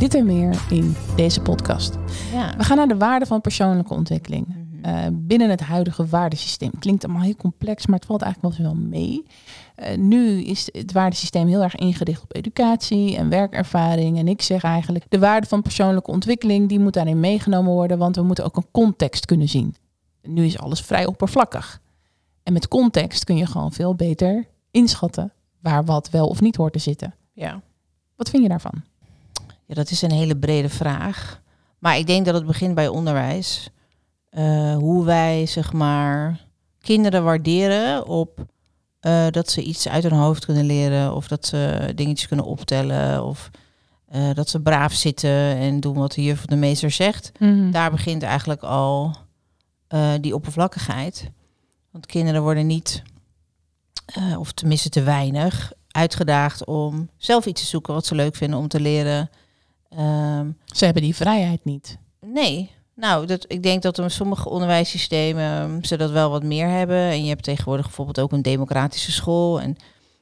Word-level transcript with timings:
Dit 0.00 0.14
en 0.14 0.26
meer 0.26 0.62
in 0.70 0.94
deze 1.16 1.40
podcast. 1.40 1.98
Ja. 2.32 2.56
We 2.56 2.64
gaan 2.64 2.76
naar 2.76 2.88
de 2.88 2.96
waarde 2.96 3.26
van 3.26 3.40
persoonlijke 3.40 3.94
ontwikkeling. 3.94 4.46
Mhm. 4.46 4.88
Uh, 4.88 5.06
binnen 5.12 5.50
het 5.50 5.60
huidige 5.60 6.06
waardesysteem. 6.06 6.70
Klinkt 6.78 7.04
allemaal 7.04 7.22
heel 7.22 7.36
complex, 7.36 7.86
maar 7.86 7.98
het 7.98 8.06
valt 8.06 8.22
eigenlijk 8.22 8.56
wel 8.56 8.66
wel 8.66 8.76
mee. 8.82 9.22
Uh, 9.76 9.96
nu 9.96 10.42
is 10.42 10.68
het 10.72 10.92
waardesysteem 10.92 11.46
heel 11.46 11.62
erg 11.62 11.74
ingericht 11.74 12.22
op 12.22 12.36
educatie 12.36 13.16
en 13.16 13.28
werkervaring. 13.28 14.18
En 14.18 14.28
ik 14.28 14.42
zeg 14.42 14.62
eigenlijk, 14.62 15.04
de 15.08 15.18
waarde 15.18 15.46
van 15.46 15.62
persoonlijke 15.62 16.10
ontwikkeling, 16.10 16.68
die 16.68 16.80
moet 16.80 16.94
daarin 16.94 17.20
meegenomen 17.20 17.72
worden, 17.72 17.98
want 17.98 18.16
we 18.16 18.22
moeten 18.22 18.44
ook 18.44 18.56
een 18.56 18.70
context 18.70 19.26
kunnen 19.26 19.48
zien. 19.48 19.74
Nu 20.22 20.44
is 20.44 20.58
alles 20.58 20.80
vrij 20.80 21.06
oppervlakkig. 21.06 21.80
En 22.42 22.52
met 22.52 22.68
context 22.68 23.24
kun 23.24 23.36
je 23.36 23.46
gewoon 23.46 23.72
veel 23.72 23.94
beter 23.94 24.46
inschatten 24.70 25.32
waar 25.58 25.84
wat 25.84 26.10
wel 26.10 26.28
of 26.28 26.40
niet 26.40 26.56
hoort 26.56 26.72
te 26.72 26.78
zitten. 26.78 27.14
Ja. 27.32 27.60
Wat 28.16 28.30
vind 28.30 28.42
je 28.42 28.48
daarvan? 28.48 28.89
Ja, 29.70 29.76
dat 29.76 29.90
is 29.90 30.02
een 30.02 30.12
hele 30.12 30.36
brede 30.36 30.68
vraag. 30.68 31.40
Maar 31.78 31.98
ik 31.98 32.06
denk 32.06 32.24
dat 32.24 32.34
het 32.34 32.46
begint 32.46 32.74
bij 32.74 32.88
onderwijs. 32.88 33.70
Uh, 34.32 34.76
hoe 34.76 35.04
wij, 35.04 35.46
zeg 35.46 35.72
maar, 35.72 36.46
kinderen 36.80 37.24
waarderen 37.24 38.06
op 38.06 38.44
uh, 39.00 39.26
dat 39.30 39.50
ze 39.50 39.62
iets 39.62 39.88
uit 39.88 40.02
hun 40.02 40.12
hoofd 40.12 40.44
kunnen 40.44 40.64
leren. 40.64 41.14
Of 41.14 41.28
dat 41.28 41.46
ze 41.46 41.92
dingetjes 41.94 42.28
kunnen 42.28 42.46
optellen. 42.46 43.24
Of 43.24 43.50
uh, 44.14 44.34
dat 44.34 44.48
ze 44.48 44.60
braaf 44.60 44.92
zitten 44.92 45.56
en 45.56 45.80
doen 45.80 45.96
wat 45.96 46.12
de 46.12 46.22
juf 46.22 46.38
of 46.38 46.46
de 46.46 46.56
meester 46.56 46.90
zegt. 46.90 47.32
Mhm. 47.38 47.70
Daar 47.70 47.90
begint 47.90 48.22
eigenlijk 48.22 48.62
al 48.62 49.16
die 50.20 50.34
oppervlakkigheid. 50.34 51.30
Want 51.90 52.06
kinderen 52.06 52.42
worden 52.42 52.66
niet, 52.66 53.02
of 54.38 54.52
tenminste 54.52 54.88
te 54.88 55.02
weinig, 55.02 55.72
uitgedaagd 55.90 56.64
om 56.64 57.08
zelf 57.16 57.46
iets 57.46 57.60
te 57.60 57.66
zoeken 57.66 57.94
wat 57.94 58.06
ze 58.06 58.14
leuk 58.14 58.36
vinden 58.36 58.58
om 58.58 58.68
te 58.68 58.80
leren. 58.80 59.30
Um, 59.98 60.56
Ze 60.66 60.84
hebben 60.84 61.02
die 61.02 61.14
vrijheid 61.14 61.64
niet. 61.64 61.98
Nee. 62.20 62.70
Nou, 62.94 63.26
dat, 63.26 63.44
ik 63.48 63.62
denk 63.62 63.82
dat 63.82 63.98
in 63.98 64.10
sommige 64.10 64.48
onderwijssystemen 64.48 65.78
ze 65.84 65.96
dat 65.96 66.10
wel 66.10 66.30
wat 66.30 66.42
meer 66.42 66.68
hebben. 66.68 66.96
En 66.96 67.22
je 67.22 67.28
hebt 67.28 67.44
tegenwoordig 67.44 67.86
bijvoorbeeld 67.86 68.20
ook 68.20 68.32
een 68.32 68.42
democratische 68.42 69.12
school. 69.12 69.60
En 69.60 69.70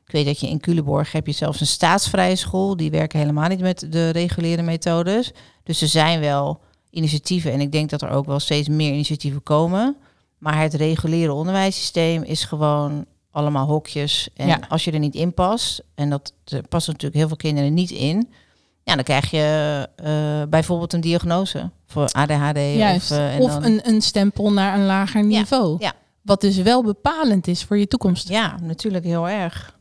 ik 0.05 0.12
weet 0.12 0.27
dat 0.27 0.41
je 0.41 0.48
in 0.48 0.60
Culemborg 0.60 1.12
heb 1.12 1.27
je 1.27 1.33
zelfs 1.33 1.60
een 1.60 1.66
staatsvrije 1.66 2.36
school. 2.36 2.77
Die 2.77 2.91
werken 2.91 3.19
helemaal 3.19 3.48
niet 3.48 3.60
met 3.60 3.86
de 3.91 4.10
reguliere 4.10 4.62
methodes. 4.62 5.32
Dus 5.62 5.81
er 5.82 5.88
zijn 5.88 6.21
wel 6.21 6.60
initiatieven. 6.91 7.53
En 7.53 7.60
ik 7.60 7.72
denk 7.72 7.91
dat 7.91 8.03
er 8.03 8.10
ook 8.10 8.26
wel 8.26 8.38
steeds 8.38 8.69
meer 8.69 8.92
initiatieven 8.92 9.42
komen. 9.42 9.97
Maar 10.38 10.60
het 10.60 10.75
reguliere 10.75 11.32
onderwijssysteem 11.32 12.22
is 12.22 12.44
gewoon 12.44 13.06
allemaal 13.31 13.66
hokjes. 13.66 14.28
En 14.34 14.47
Ja. 14.47 14.60
als 14.69 14.84
je 14.84 14.92
er 14.92 14.98
niet 14.98 15.15
in 15.15 15.34
past, 15.34 15.82
en 15.94 16.10
dat 16.10 16.32
er 16.44 16.69
passen 16.69 16.92
natuurlijk 16.92 17.19
heel 17.21 17.28
veel 17.28 17.37
kinderen 17.37 17.75
niet 17.75 17.91
in, 17.91 18.28
ja, 18.88 18.94
dan 18.94 19.04
krijg 19.04 19.31
je 19.31 19.88
eh, 19.97 20.43
bijvoorbeeld 20.49 20.93
een 20.93 21.00
diagnose 21.00 21.71
voor 21.87 22.06
ADHD. 22.12 22.56
Juist. 22.76 23.10
Of, 23.10 23.16
eh, 23.16 23.34
en 23.34 23.41
of 23.41 23.53
dan- 23.53 23.65
een, 23.65 23.81
een 23.88 24.00
stempel 24.03 24.53
naar 24.53 24.78
een 24.78 24.87
lager 24.87 25.25
niveau. 25.25 25.76
ja. 25.78 25.93
Wat 26.22 26.41
dus 26.41 26.56
wel 26.56 26.82
bepalend 26.82 27.47
is 27.47 27.65
voor 27.65 27.78
je 27.78 27.87
toekomst. 27.87 28.28
Ja, 28.28 28.56
natuurlijk 28.62 29.04
heel 29.04 29.28
erg. 29.28 29.77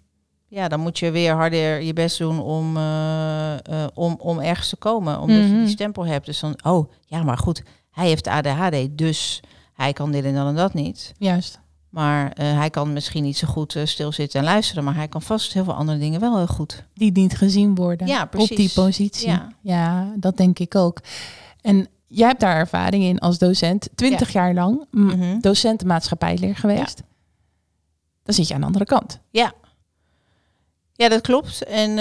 Ja, 0.47 0.67
dan 0.67 0.79
moet 0.79 0.99
je 0.99 1.11
weer 1.11 1.33
harder 1.33 1.81
je 1.81 1.93
best 1.93 2.17
doen 2.17 2.41
om, 2.41 2.77
eh, 2.77 3.53
om, 3.93 4.15
om 4.19 4.39
ergens 4.39 4.69
te 4.69 4.75
komen. 4.75 5.19
Omdat 5.19 5.37
je 5.37 5.43
Mhm. 5.43 5.57
die 5.59 5.67
stempel 5.67 6.05
hebt. 6.05 6.25
Dus 6.25 6.39
dan, 6.39 6.55
oh, 6.63 6.91
ja, 7.05 7.23
maar 7.23 7.37
goed, 7.37 7.61
hij 7.91 8.07
heeft 8.07 8.27
ADHD, 8.27 8.97
dus 8.97 9.39
hij 9.73 9.93
kan 9.93 10.11
dit 10.11 10.25
en 10.25 10.33
dan 10.33 10.47
en 10.47 10.55
dat 10.55 10.73
niet. 10.73 11.13
Juist. 11.17 11.59
Maar 11.89 12.31
eh, 12.31 12.57
hij 12.57 12.69
kan 12.69 12.93
misschien 12.93 13.23
niet 13.23 13.37
zo 13.37 13.47
goed 13.47 13.75
eh, 13.75 13.85
stilzitten 13.85 14.39
en 14.39 14.45
luisteren. 14.45 14.83
Maar 14.83 14.95
hij 14.95 15.07
kan 15.07 15.21
vast 15.21 15.53
heel 15.53 15.63
veel 15.63 15.73
andere 15.73 15.97
dingen 15.97 16.19
wel 16.19 16.37
heel 16.37 16.47
goed. 16.47 16.83
Die 16.93 17.11
niet 17.11 17.37
gezien 17.37 17.75
worden 17.75 18.07
Ja, 18.07 18.23
op 18.23 18.29
precies. 18.31 18.57
die 18.57 18.71
positie. 18.73 19.27
Ja. 19.27 19.51
ja, 19.61 20.13
dat 20.15 20.37
denk 20.37 20.59
ik 20.59 20.75
ook. 20.75 20.99
En 21.61 21.87
jij 22.07 22.27
hebt 22.27 22.39
daar 22.39 22.55
ervaring 22.55 23.03
in 23.03 23.19
als 23.19 23.37
docent. 23.37 23.89
Twintig 23.95 24.31
jaar 24.33 24.53
lang 24.53 24.85
m- 24.91 24.99
Mhm. 25.05 25.39
docent 25.39 25.83
maatschappijleer 25.85 26.55
geweest. 26.55 27.01
Dan 28.23 28.33
zit 28.35 28.47
je 28.47 28.53
aan 28.53 28.59
de 28.59 28.65
andere 28.65 28.85
kant. 28.85 29.19
Ja. 29.29 29.53
Ja, 30.93 31.09
dat 31.09 31.21
klopt. 31.21 31.63
En 31.63 31.97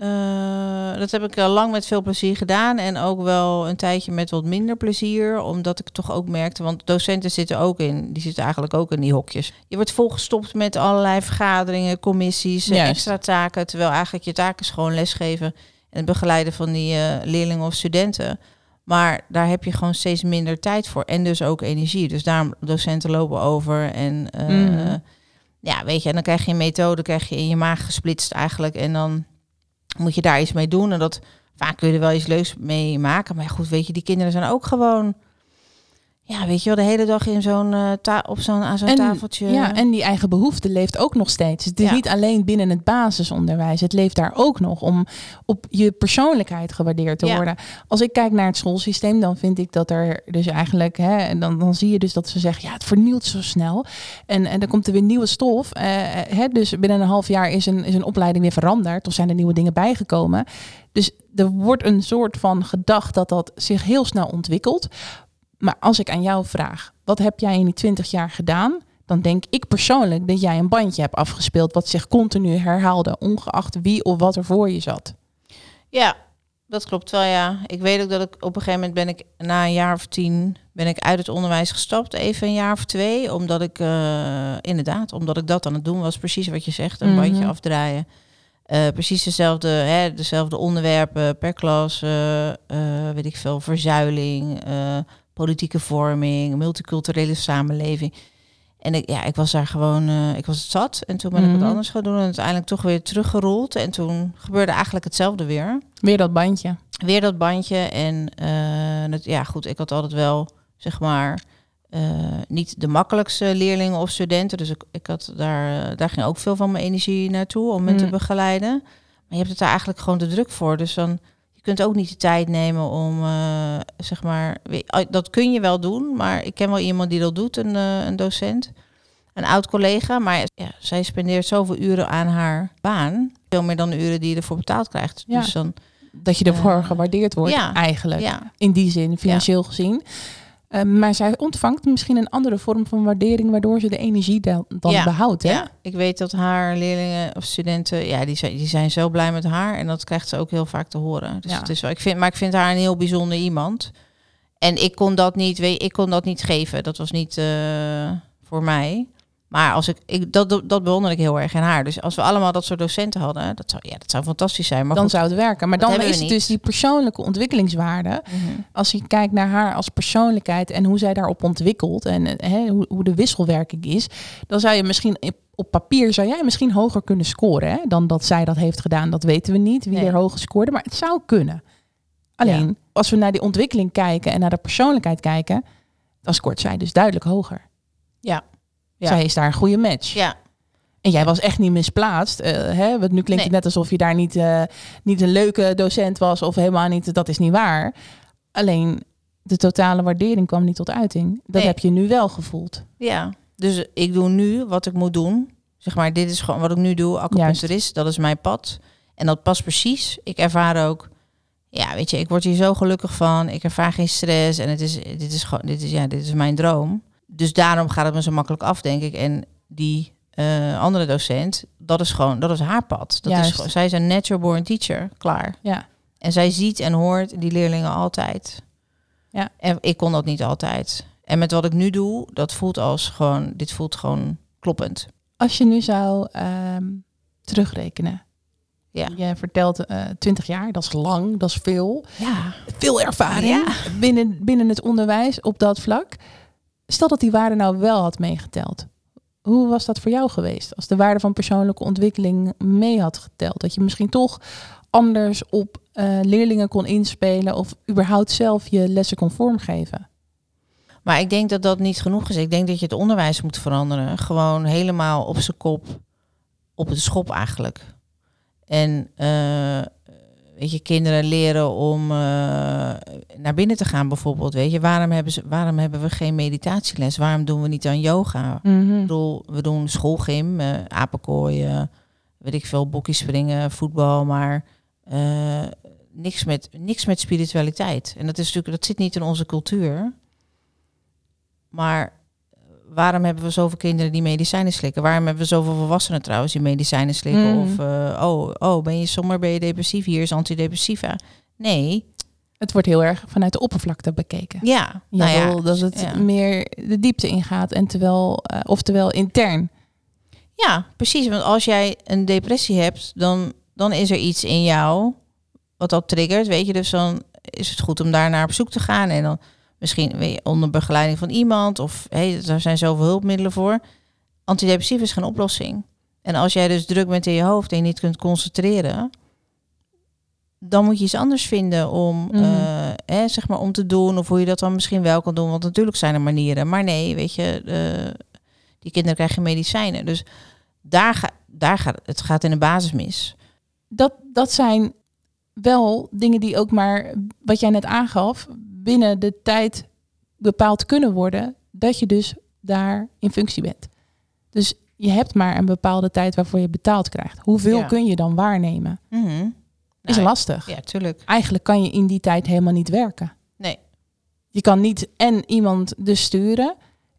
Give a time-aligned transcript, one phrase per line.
[0.00, 2.78] eh, eh, dat heb ik al lang met veel plezier gedaan.
[2.78, 5.40] En ook wel een tijdje met wat minder plezier.
[5.42, 9.00] Omdat ik toch ook merkte, want docenten zitten ook in, die zitten eigenlijk ook in
[9.00, 9.52] die hokjes.
[9.68, 12.90] Je wordt volgestopt met allerlei vergaderingen, commissies, en Juist.
[12.90, 13.66] extra taken.
[13.66, 15.46] Terwijl eigenlijk je taak is gewoon lesgeven
[15.90, 18.38] en het begeleiden van die eh, leerlingen of studenten.
[18.84, 21.02] Maar daar heb je gewoon steeds minder tijd voor.
[21.02, 22.08] En dus ook energie.
[22.08, 23.92] Dus daarom docenten lopen over.
[23.92, 24.96] En eh, Mhm.
[25.60, 28.32] ja, weet je, en dan krijg je een methode, krijg je in je maag gesplitst
[28.32, 28.74] eigenlijk.
[28.74, 29.24] En dan
[29.98, 30.92] moet je daar iets mee doen.
[30.92, 31.20] En dat
[31.56, 33.36] vaak kun je er wel iets leuks mee maken.
[33.36, 35.14] Maar goed, weet je, die kinderen zijn ook gewoon.
[36.30, 38.94] Ja, weet je wel, de hele dag in zo'n eh, ta- op zo'n aan zo'n
[38.94, 39.46] tafeltje.
[39.48, 41.64] Ja, en die eigen behoefte leeft ook nog steeds.
[41.64, 41.94] Het is Ja.
[41.94, 43.80] niet alleen binnen het basisonderwijs.
[43.80, 45.06] Het leeft daar ook nog om
[45.44, 47.36] op je persoonlijkheid gewaardeerd te Ja.
[47.36, 47.56] worden.
[47.88, 51.40] Als ik kijk naar het schoolsysteem, dan vind ik dat er dus eigenlijk, hè, en
[51.40, 53.84] dan, dan zie je dus dat ze zeggen, ja, het vernieuwt zo snel.
[54.26, 55.72] En, en dan komt er weer nieuwe stof.
[55.72, 55.82] Eh,
[56.28, 59.06] hè, dus binnen een half jaar is een, is een opleiding weer veranderd.
[59.06, 60.44] Of zijn er nieuwe dingen bijgekomen.
[60.92, 64.88] Dus er wordt een soort van gedacht dat dat zich heel snel ontwikkelt.
[65.60, 68.78] Maar als ik aan jou vraag, wat heb jij in die 20 jaar gedaan?
[69.06, 73.76] Dan denk ik persoonlijk dat jij een bandje hebt afgespeeld wat zich continu herhaalde, ongeacht
[73.82, 75.14] wie of wat er voor je zat.
[75.88, 76.16] Ja,
[76.66, 77.58] dat klopt wel, ja.
[77.66, 80.06] Ik weet ook dat ik op een gegeven moment ben ik na een jaar of
[80.06, 84.54] tien ben ik uit het onderwijs gestapt, even een jaar of twee, omdat ik eh,
[84.60, 87.20] inderdaad, omdat ik dat aan het doen was, precies wat je zegt, een Mhm.
[87.20, 88.06] bandje afdraaien.
[88.64, 92.50] Eh, precies dezelfde, hè, dezelfde onderwerpen per klas, eh,
[93.14, 94.62] weet ik veel, verzuiling,
[95.44, 98.14] politieke vorming, multiculturele samenleving.
[98.80, 101.02] En ik, ja, ik was daar gewoon, eh, ik was het zat.
[101.06, 101.58] En toen ben ik Mhm.
[101.58, 103.74] wat anders gaan doen en uiteindelijk toch weer teruggerold.
[103.76, 105.80] En toen gebeurde eigenlijk hetzelfde weer.
[106.00, 106.76] Weer dat bandje.
[107.04, 107.76] Weer dat bandje.
[107.76, 111.42] En eh, het, ja, goed, ik had altijd wel, zeg maar,
[111.90, 112.00] eh,
[112.48, 114.58] niet de makkelijkste leerlingen of studenten.
[114.58, 117.96] Dus ik, ik had daar, daar ging ook veel van mijn energie naartoe om hen
[117.96, 118.10] te Mm.
[118.10, 118.80] begeleiden.
[118.82, 118.90] Maar
[119.28, 120.76] je hebt het daar eigenlijk gewoon te druk voor.
[120.76, 121.18] Dus dan,
[121.60, 125.60] je kunt ook niet de tijd nemen om, eh, zeg maar, ah, dat kun je
[125.60, 126.16] wel doen.
[126.16, 128.72] Maar ik ken wel iemand die dat doet, een, eh, een docent.
[129.34, 133.32] Een oud collega, maar ja, zij spendeert zoveel uren aan haar baan.
[133.48, 135.24] Veel meer dan de uren die je ervoor betaald krijgt.
[135.26, 135.40] Ja.
[135.40, 135.74] Dus dan,
[136.12, 137.72] Dat je ervoor Eh, gewaardeerd wordt, ja.
[137.74, 138.20] eigenlijk.
[138.20, 140.02] ja, In die zin, financieel gezien.
[140.70, 144.64] Eh, maar zij ontvangt misschien een andere vorm van waardering, waardoor ze de energie dan,
[144.68, 145.42] dan Ja, behoudt.
[145.42, 145.50] Hè?
[145.50, 149.32] Ja, ik weet dat haar leerlingen of studenten, ja, die zijn, die zijn zo blij
[149.32, 149.74] met haar.
[149.74, 151.40] En dat krijgt ze ook heel vaak te horen.
[151.40, 151.58] Dus Ja.
[151.58, 153.90] het is wel, ik vind, maar ik vind haar een heel bijzonder iemand.
[154.58, 156.82] En ik kon dat niet, weet, ik kon dat niet geven.
[156.82, 158.10] Dat was niet eh,
[158.44, 159.06] voor mij.
[159.50, 161.84] Maar als ik, ik dat, dat bewonder ik heel erg in haar.
[161.84, 164.86] Dus als we allemaal dat soort docenten hadden, dat zou, ja, dat zou fantastisch zijn.
[164.86, 165.12] Maar dan goed.
[165.12, 165.68] zou het werken.
[165.68, 168.08] Maar dan is het dus die persoonlijke ontwikkelingswaarde.
[168.08, 168.60] Mhm.
[168.72, 172.68] Als je kijkt naar haar als persoonlijkheid en hoe zij daarop ontwikkelt en eh, hè,
[172.68, 174.06] hoe, hoe de wisselwerking is,
[174.46, 178.06] dan zou je misschien op- op papier zou jij misschien hoger kunnen scoren hè, dan
[178.06, 179.10] dat zij dat heeft gedaan.
[179.10, 180.06] Dat weten we niet wie Nee.
[180.06, 181.62] er hoger scoorde, maar het zou kunnen.
[182.36, 185.64] Alleen als we naar die ontwikkeling kijken en naar de persoonlijkheid kijken,
[186.22, 187.68] dan scoort zij dus duidelijk hoger.
[188.20, 188.42] Ja.
[189.00, 189.06] Ja.
[189.08, 190.12] Zij is daar een goede match.
[190.14, 190.34] Ja,
[191.00, 192.40] En jij was echt niet misplaatst.
[192.40, 192.98] eh, hè?
[192.98, 193.42] Want nu klinkt Nee.
[193.42, 194.62] het net alsof je daar niet, eh,
[195.02, 197.14] niet een leuke docent was of helemaal niet.
[197.14, 197.94] Dat is niet waar.
[198.52, 199.02] Alleen
[199.42, 201.40] de totale waardering kwam niet tot uiting.
[201.46, 201.66] Dat Nee.
[201.66, 202.82] heb je nu wel gevoeld.
[202.96, 205.50] Ja, dus ik doe nu wat ik moet doen.
[205.78, 207.18] Zeg maar, dit is gewoon wat ik nu doe.
[207.18, 208.78] Acupuncturist, dat is mijn pad.
[209.14, 210.18] En dat past precies.
[210.22, 211.08] Ik ervaar ook,
[211.68, 213.48] ja, weet je, ik word hier zo gelukkig van.
[213.48, 216.32] Ik ervaar geen stress en het is, dit is gewoon, dit is, ja, dit is
[216.32, 217.02] mijn droom.
[217.40, 219.14] Dus daarom gaat het me zo makkelijk af, denk ik.
[219.14, 223.18] En die eh, andere docent, dat is gewoon, dat is haar pad.
[223.22, 225.54] Dat is gewoon, zij is een natural born teacher, klaar.
[225.62, 225.86] Ja.
[226.18, 228.62] En zij ziet en hoort die leerlingen altijd.
[229.30, 229.48] Ja.
[229.58, 231.06] En ik kon dat niet altijd.
[231.24, 235.06] En met wat ik nu doe, dat voelt als gewoon, dit voelt gewoon kloppend.
[235.36, 236.84] Als je nu zou ehm,
[237.42, 238.22] terugrekenen.
[238.90, 239.08] Ja.
[239.16, 242.04] Je vertelt eh 20 jaar, dat is lang, dat is veel.
[242.16, 242.54] Ja.
[242.78, 243.72] Veel ervaring Ja.
[243.98, 246.16] binnen, binnen het onderwijs op dat vlak.
[246.92, 248.86] Stel dat die waarde nou wel had meegeteld.
[249.40, 250.76] Hoe was dat voor jou geweest?
[250.76, 253.60] Als de waarde van persoonlijke ontwikkeling mee had geteld.
[253.60, 254.40] Dat je misschien toch
[254.90, 260.08] anders op eh, leerlingen kon inspelen of überhaupt zelf je lessen kon vormgeven.
[261.02, 262.36] Maar ik denk dat dat niet genoeg is.
[262.36, 264.18] Ik denk dat je het onderwijs moet veranderen.
[264.18, 265.86] Gewoon helemaal op zijn kop,
[266.74, 267.94] op de schop eigenlijk.
[268.66, 269.80] En eh,
[270.60, 272.16] weet je, kinderen leren om eh,
[273.36, 274.54] naar binnen te gaan bijvoorbeeld.
[274.54, 277.16] Weet je, waarom hebben, ze, waarom hebben we geen meditatieles?
[277.16, 278.60] Waarom doen we niet aan yoga?
[278.62, 281.90] Ik bedoel, we doen schoolgym, eh apenkooien,
[282.38, 284.64] weet ik veel, bokjes springen, voetbal, maar
[285.04, 285.66] eh,
[286.12, 288.14] niks, met, niks met spiritualiteit.
[288.18, 290.12] En dat, is natuurlijk, dat zit niet in onze cultuur.
[291.68, 292.12] Maar
[292.94, 295.02] waarom hebben we zoveel kinderen die medicijnen slikken?
[295.02, 297.52] Waarom hebben we zoveel volwassenen trouwens die medicijnen slikken?
[297.52, 297.58] Mm.
[297.62, 300.04] Of, eh, oh, oh, ben je somber, ben je depressief?
[300.04, 301.18] Hier is antidepressiva.
[301.56, 302.04] Nee,
[302.58, 304.58] Het wordt heel erg vanuit de oppervlakte bekeken.
[304.62, 305.02] ja.
[305.10, 306.14] Je nou ja, dat het ja.
[306.18, 309.70] meer de diepte ingaat en terwijl, eh, oftewel intern.
[310.54, 311.28] Ja, precies.
[311.28, 315.14] Want als jij een depressie hebt, dan, dan is er iets in jou
[315.76, 316.72] wat dat triggert, weet je.
[316.72, 319.08] Dus dan is het goed om daar naar op zoek te gaan.
[319.08, 319.38] En dan
[319.80, 321.78] misschien onder begeleiding van iemand.
[321.78, 323.78] Of hey, er zijn zoveel hulpmiddelen voor.
[324.44, 325.84] Antidepressief is geen oplossing.
[326.22, 329.10] En als jij dus druk bent in je hoofd en je niet kunt concentreren,
[330.58, 332.34] dan moet je iets anders vinden om, Mhm.
[332.44, 334.18] eh, hè, zeg maar, om te doen.
[334.18, 335.50] Of hoe je dat dan misschien wel kan doen.
[335.50, 336.68] Want natuurlijk zijn er manieren.
[336.68, 338.22] Maar nee, weet je, eh,
[338.78, 340.04] die kinderen krijgen medicijnen.
[340.06, 340.24] Dus
[340.80, 343.34] daar, ga, daar gaat het gaat in de basis mis.
[343.88, 344.92] dat, dat zijn
[345.52, 348.46] wel dingen die ook maar, wat jij net aangaf,
[348.90, 349.84] binnen de tijd
[350.36, 353.88] bepaald kunnen worden, dat je dus daar in functie bent.
[354.50, 357.38] Dus je hebt maar een bepaalde tijd waarvoor je betaald krijgt.
[357.42, 357.86] Hoeveel Ja.
[357.86, 359.00] kun je dan waarnemen?
[360.02, 360.68] Is Nou, lastig.
[360.68, 361.22] Ja, tuurlijk.
[361.24, 363.32] Eigenlijk kan je in die tijd helemaal niet werken.
[363.56, 363.78] Nee.
[364.48, 366.74] Je kan niet en iemand dus sturen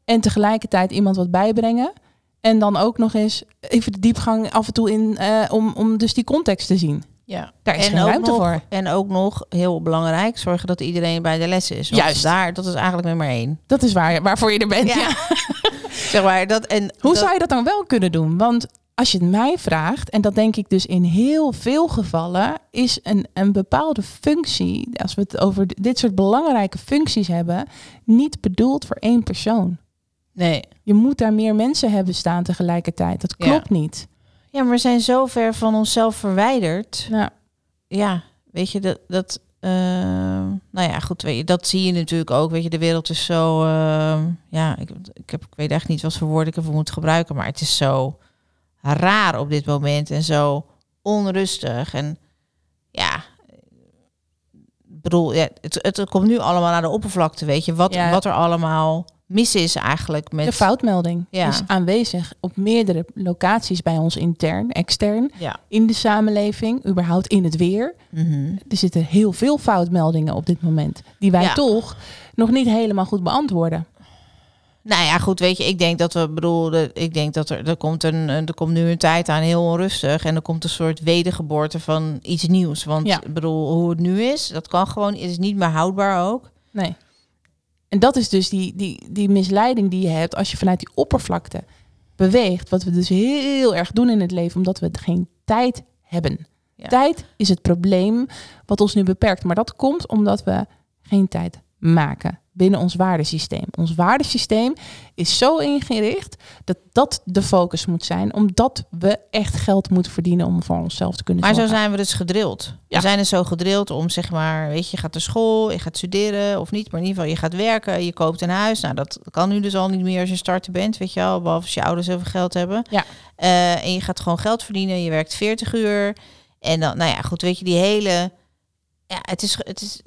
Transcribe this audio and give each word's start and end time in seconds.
en 0.05 0.21
tegelijkertijd 0.21 0.91
iemand 0.91 1.15
wat 1.15 1.31
bijbrengen. 1.31 1.93
En 2.41 2.59
dan 2.59 2.77
ook 2.77 2.97
nog 2.97 3.13
eens 3.13 3.43
even 3.59 3.91
de 3.91 3.99
diepgang 3.99 4.51
af 4.51 4.67
en 4.67 4.73
toe 4.73 4.91
in 4.91 5.17
eh, 5.17 5.45
om, 5.51 5.73
om 5.73 5.97
dus 5.97 6.13
die 6.13 6.23
context 6.23 6.67
te 6.67 6.77
zien. 6.77 7.03
Ja. 7.31 7.51
Daar 7.63 7.75
is 7.77 7.85
en 7.87 7.91
geen 7.97 8.05
ruimte 8.05 8.29
nog, 8.29 8.39
voor. 8.39 8.61
En 8.69 8.87
ook 8.87 9.07
nog, 9.07 9.45
heel 9.49 9.81
belangrijk, 9.81 10.37
zorgen 10.37 10.67
dat 10.67 10.81
iedereen 10.81 11.21
bij 11.21 11.37
de 11.37 11.47
les 11.47 11.71
is. 11.71 11.89
Juist. 11.89 12.23
Daar, 12.23 12.53
dat 12.53 12.65
is 12.65 12.73
eigenlijk 12.73 13.07
nummer 13.07 13.27
één. 13.27 13.59
Dat 13.67 13.83
is 13.83 13.93
waar, 13.93 14.21
waarvoor 14.21 14.51
je 14.51 14.59
er 14.59 14.67
bent. 14.67 14.87
Ja. 14.93 14.99
Ja. 14.99 15.15
Zeg 16.11 16.23
maar, 16.23 16.47
dat, 16.47 16.65
en 16.65 16.81
Hoe 16.99 17.13
dat- 17.13 17.17
zou 17.17 17.33
je 17.33 17.39
dat 17.39 17.49
dan 17.49 17.63
wel 17.63 17.83
kunnen 17.87 18.11
doen? 18.11 18.37
Want 18.37 18.65
als 18.95 19.11
je 19.11 19.17
het 19.17 19.29
mij 19.29 19.55
vraagt, 19.57 20.09
en 20.09 20.21
dat 20.21 20.35
denk 20.35 20.55
ik 20.55 20.69
dus 20.69 20.85
in 20.85 21.03
heel 21.03 21.51
veel 21.51 21.87
gevallen, 21.87 22.53
is 22.71 22.99
een, 23.03 23.27
een 23.33 23.51
bepaalde 23.51 24.01
functie, 24.01 24.89
als 25.01 25.13
we 25.13 25.21
het 25.21 25.39
over 25.39 25.65
dit 25.81 25.99
soort 25.99 26.15
belangrijke 26.15 26.77
functies 26.77 27.27
hebben, 27.27 27.67
niet 28.03 28.41
bedoeld 28.41 28.85
voor 28.85 28.95
één 28.95 29.23
persoon. 29.23 29.77
Nee. 30.33 30.61
Je 30.83 30.93
moet 30.93 31.17
daar 31.17 31.33
meer 31.33 31.55
mensen 31.55 31.91
hebben 31.91 32.13
staan 32.15 32.43
tegelijkertijd. 32.43 33.21
Dat 33.21 33.35
Ja. 33.37 33.45
klopt 33.49 33.69
niet. 33.69 34.07
Ja, 34.51 34.61
maar 34.63 34.71
we 34.71 34.77
zijn 34.77 34.99
zo 34.99 35.25
ver 35.25 35.53
van 35.53 35.75
onszelf 35.75 36.15
verwijderd. 36.15 37.07
Nou, 37.09 37.29
Ja, 37.87 38.23
weet 38.51 38.71
je, 38.71 38.79
dat, 38.79 38.99
dat 39.07 39.39
ehm, 39.59 40.47
nou 40.71 40.89
ja, 40.89 40.99
goed, 40.99 41.21
weet 41.21 41.37
je, 41.37 41.43
dat 41.43 41.67
zie 41.67 41.83
je 41.85 41.91
natuurlijk 41.91 42.31
ook. 42.31 42.51
Weet 42.51 42.63
je, 42.63 42.69
de 42.69 42.77
wereld 42.77 43.09
is 43.09 43.25
zo, 43.25 43.63
ehm, 43.63 44.23
ja, 44.49 44.77
ik, 44.77 44.89
ik, 45.13 45.29
heb, 45.29 45.41
ik 45.41 45.55
weet 45.55 45.71
echt 45.71 45.87
niet 45.87 46.01
wat 46.01 46.13
voor 46.17 46.27
woorden 46.27 46.47
ik 46.47 46.55
ervoor 46.55 46.73
moet 46.73 46.91
gebruiken, 46.91 47.35
maar 47.35 47.45
het 47.45 47.61
is 47.61 47.77
zo 47.77 48.17
raar 48.81 49.39
op 49.39 49.49
dit 49.49 49.65
moment 49.65 50.11
en 50.11 50.23
zo 50.23 50.65
onrustig. 51.01 51.93
En 51.93 52.17
ja, 52.91 53.23
bedoel, 54.83 55.33
ja, 55.33 55.47
het, 55.61 55.79
het 55.81 56.09
komt 56.09 56.27
nu 56.27 56.37
allemaal 56.39 56.71
naar 56.71 56.81
de 56.81 56.89
oppervlakte, 56.89 57.45
weet 57.45 57.65
je, 57.65 57.75
wat, 57.75 57.93
Ja. 57.93 58.11
wat 58.11 58.25
er 58.25 58.33
allemaal 58.33 59.05
mis 59.31 59.55
is 59.55 59.75
eigenlijk 59.75 60.31
met... 60.31 60.45
De 60.45 60.51
foutmelding 60.51 61.25
Ja. 61.29 61.47
is 61.47 61.61
aanwezig 61.67 62.33
op 62.39 62.57
meerdere 62.57 63.05
locaties 63.13 63.81
bij 63.81 63.97
ons 63.97 64.15
intern, 64.15 64.71
extern, 64.71 65.31
Ja. 65.39 65.59
in 65.67 65.87
de 65.87 65.93
samenleving, 65.93 66.85
überhaupt 66.87 67.27
in 67.27 67.43
het 67.43 67.55
weer. 67.55 67.93
Mhm. 68.09 68.45
Er 68.69 68.77
zitten 68.77 69.03
heel 69.05 69.31
veel 69.31 69.57
foutmeldingen 69.57 70.35
op 70.35 70.45
dit 70.45 70.61
moment, 70.61 71.01
die 71.19 71.31
wij 71.31 71.41
Ja. 71.43 71.53
toch 71.53 71.95
nog 72.35 72.51
niet 72.51 72.67
helemaal 72.67 73.05
goed 73.05 73.23
beantwoorden. 73.23 73.85
Nou 74.83 75.03
ja, 75.03 75.17
goed, 75.17 75.39
weet 75.39 75.57
je, 75.57 75.67
ik 75.67 75.79
denk 75.79 75.97
dat 75.97 76.13
we, 76.13 76.29
bedoel, 76.29 76.73
ik 76.93 77.13
denk 77.13 77.33
dat 77.33 77.49
er, 77.49 77.67
er 77.67 77.77
komt 77.77 78.03
een, 78.03 78.29
er 78.29 78.53
komt 78.53 78.71
nu 78.73 78.89
een 78.89 78.97
tijd 78.97 79.29
aan 79.29 79.41
heel 79.41 79.63
onrustig 79.63 80.23
en 80.25 80.35
er 80.35 80.41
komt 80.41 80.63
een 80.63 80.69
soort 80.69 80.99
wedergeboorte 80.99 81.79
van 81.79 82.19
iets 82.21 82.47
nieuws. 82.47 82.83
Want 82.83 83.07
Ja. 83.07 83.21
ik 83.23 83.33
bedoel, 83.33 83.73
hoe 83.73 83.89
het 83.89 83.99
nu 83.99 84.21
is, 84.21 84.47
dat 84.47 84.67
kan 84.67 84.87
gewoon, 84.87 85.15
is 85.15 85.37
niet 85.37 85.55
meer 85.55 85.67
houdbaar 85.67 86.29
ook. 86.29 86.49
Nee. 86.71 86.95
En 87.91 87.99
dat 87.99 88.15
is 88.15 88.29
dus 88.29 88.49
die, 88.49 88.75
die, 88.75 89.07
die 89.09 89.29
misleiding 89.29 89.89
die 89.89 90.01
je 90.01 90.07
hebt 90.07 90.35
als 90.35 90.51
je 90.51 90.57
vanuit 90.57 90.79
die 90.79 90.91
oppervlakte 90.93 91.63
beweegt. 92.15 92.69
Wat 92.69 92.83
we 92.83 92.91
dus 92.91 93.09
heel 93.09 93.75
erg 93.75 93.91
doen 93.91 94.09
in 94.09 94.21
het 94.21 94.31
leven, 94.31 94.57
omdat 94.57 94.79
we 94.79 94.89
geen 94.91 95.27
tijd 95.45 95.83
hebben. 96.01 96.47
Ja. 96.75 96.87
Tijd 96.87 97.25
is 97.37 97.49
het 97.49 97.61
probleem 97.61 98.25
wat 98.65 98.81
ons 98.81 98.95
nu 98.95 99.03
beperkt. 99.03 99.43
Maar 99.43 99.55
dat 99.55 99.75
komt 99.75 100.07
omdat 100.07 100.43
we 100.43 100.65
geen 101.01 101.27
tijd 101.27 101.59
maken 101.77 102.39
binnen 102.61 102.79
ons 102.79 102.95
waardesysteem. 102.95 103.65
Ons 103.77 103.95
waardesysteem 103.95 104.73
is 105.15 105.37
zo 105.37 105.57
ingericht 105.57 106.35
dat 106.63 106.77
dat 106.91 107.21
de 107.25 107.41
focus 107.41 107.85
moet 107.85 108.05
zijn, 108.05 108.33
omdat 108.33 108.83
we 108.89 109.19
echt 109.31 109.55
geld 109.55 109.89
moeten 109.89 110.11
verdienen 110.11 110.45
om 110.45 110.63
voor 110.63 110.77
onszelf 110.77 111.15
te 111.15 111.23
kunnen 111.23 111.43
Maar 111.43 111.53
zo 111.53 111.67
zijn 111.67 111.91
we 111.91 111.97
dus 111.97 112.13
gedrild. 112.13 112.73
Ja. 112.87 112.97
We 112.97 113.01
zijn 113.01 113.17
dus 113.17 113.29
zo 113.29 113.43
gedrild 113.43 113.89
om, 113.89 114.09
zeg 114.09 114.31
maar, 114.31 114.69
weet 114.69 114.85
je, 114.85 114.91
je 114.91 114.97
gaat 114.97 115.13
naar 115.13 115.21
school, 115.21 115.71
je 115.71 115.79
gaat 115.79 115.97
studeren 115.97 116.59
of 116.59 116.71
niet, 116.71 116.91
maar 116.91 117.01
in 117.01 117.07
ieder 117.07 117.23
geval, 117.23 117.35
je 117.35 117.41
gaat 117.41 117.55
werken, 117.55 118.05
je 118.05 118.13
koopt 118.13 118.41
een 118.41 118.49
huis. 118.49 118.79
Nou, 118.79 118.93
dat 118.93 119.19
kan 119.31 119.49
nu 119.49 119.59
dus 119.59 119.75
al 119.75 119.89
niet 119.89 120.01
meer 120.01 120.19
als 120.19 120.29
je 120.29 120.35
starter 120.35 120.71
bent, 120.71 120.97
weet 120.97 121.13
je 121.13 121.19
wel, 121.19 121.41
behalve 121.41 121.65
als 121.65 121.73
je 121.73 121.83
ouders 121.83 122.07
heel 122.07 122.19
veel 122.19 122.31
geld 122.31 122.53
hebben. 122.53 122.85
Ja. 122.89 123.05
Eh, 123.35 123.83
en 123.83 123.93
je 123.93 124.01
gaat 124.01 124.19
gewoon 124.19 124.39
geld 124.39 124.63
verdienen, 124.63 125.03
je 125.03 125.09
werkt 125.09 125.35
40 125.35 125.73
uur. 125.73 126.15
En 126.59 126.79
dan, 126.79 126.97
nou 126.97 127.11
ja, 127.11 127.21
goed, 127.21 127.41
weet 127.41 127.59
je, 127.59 127.65
die 127.65 127.77
hele, 127.77 128.31
ja, 129.07 129.19
het 129.21 129.43
is, 129.43 129.57
het 129.57 129.81
is, 129.81 130.01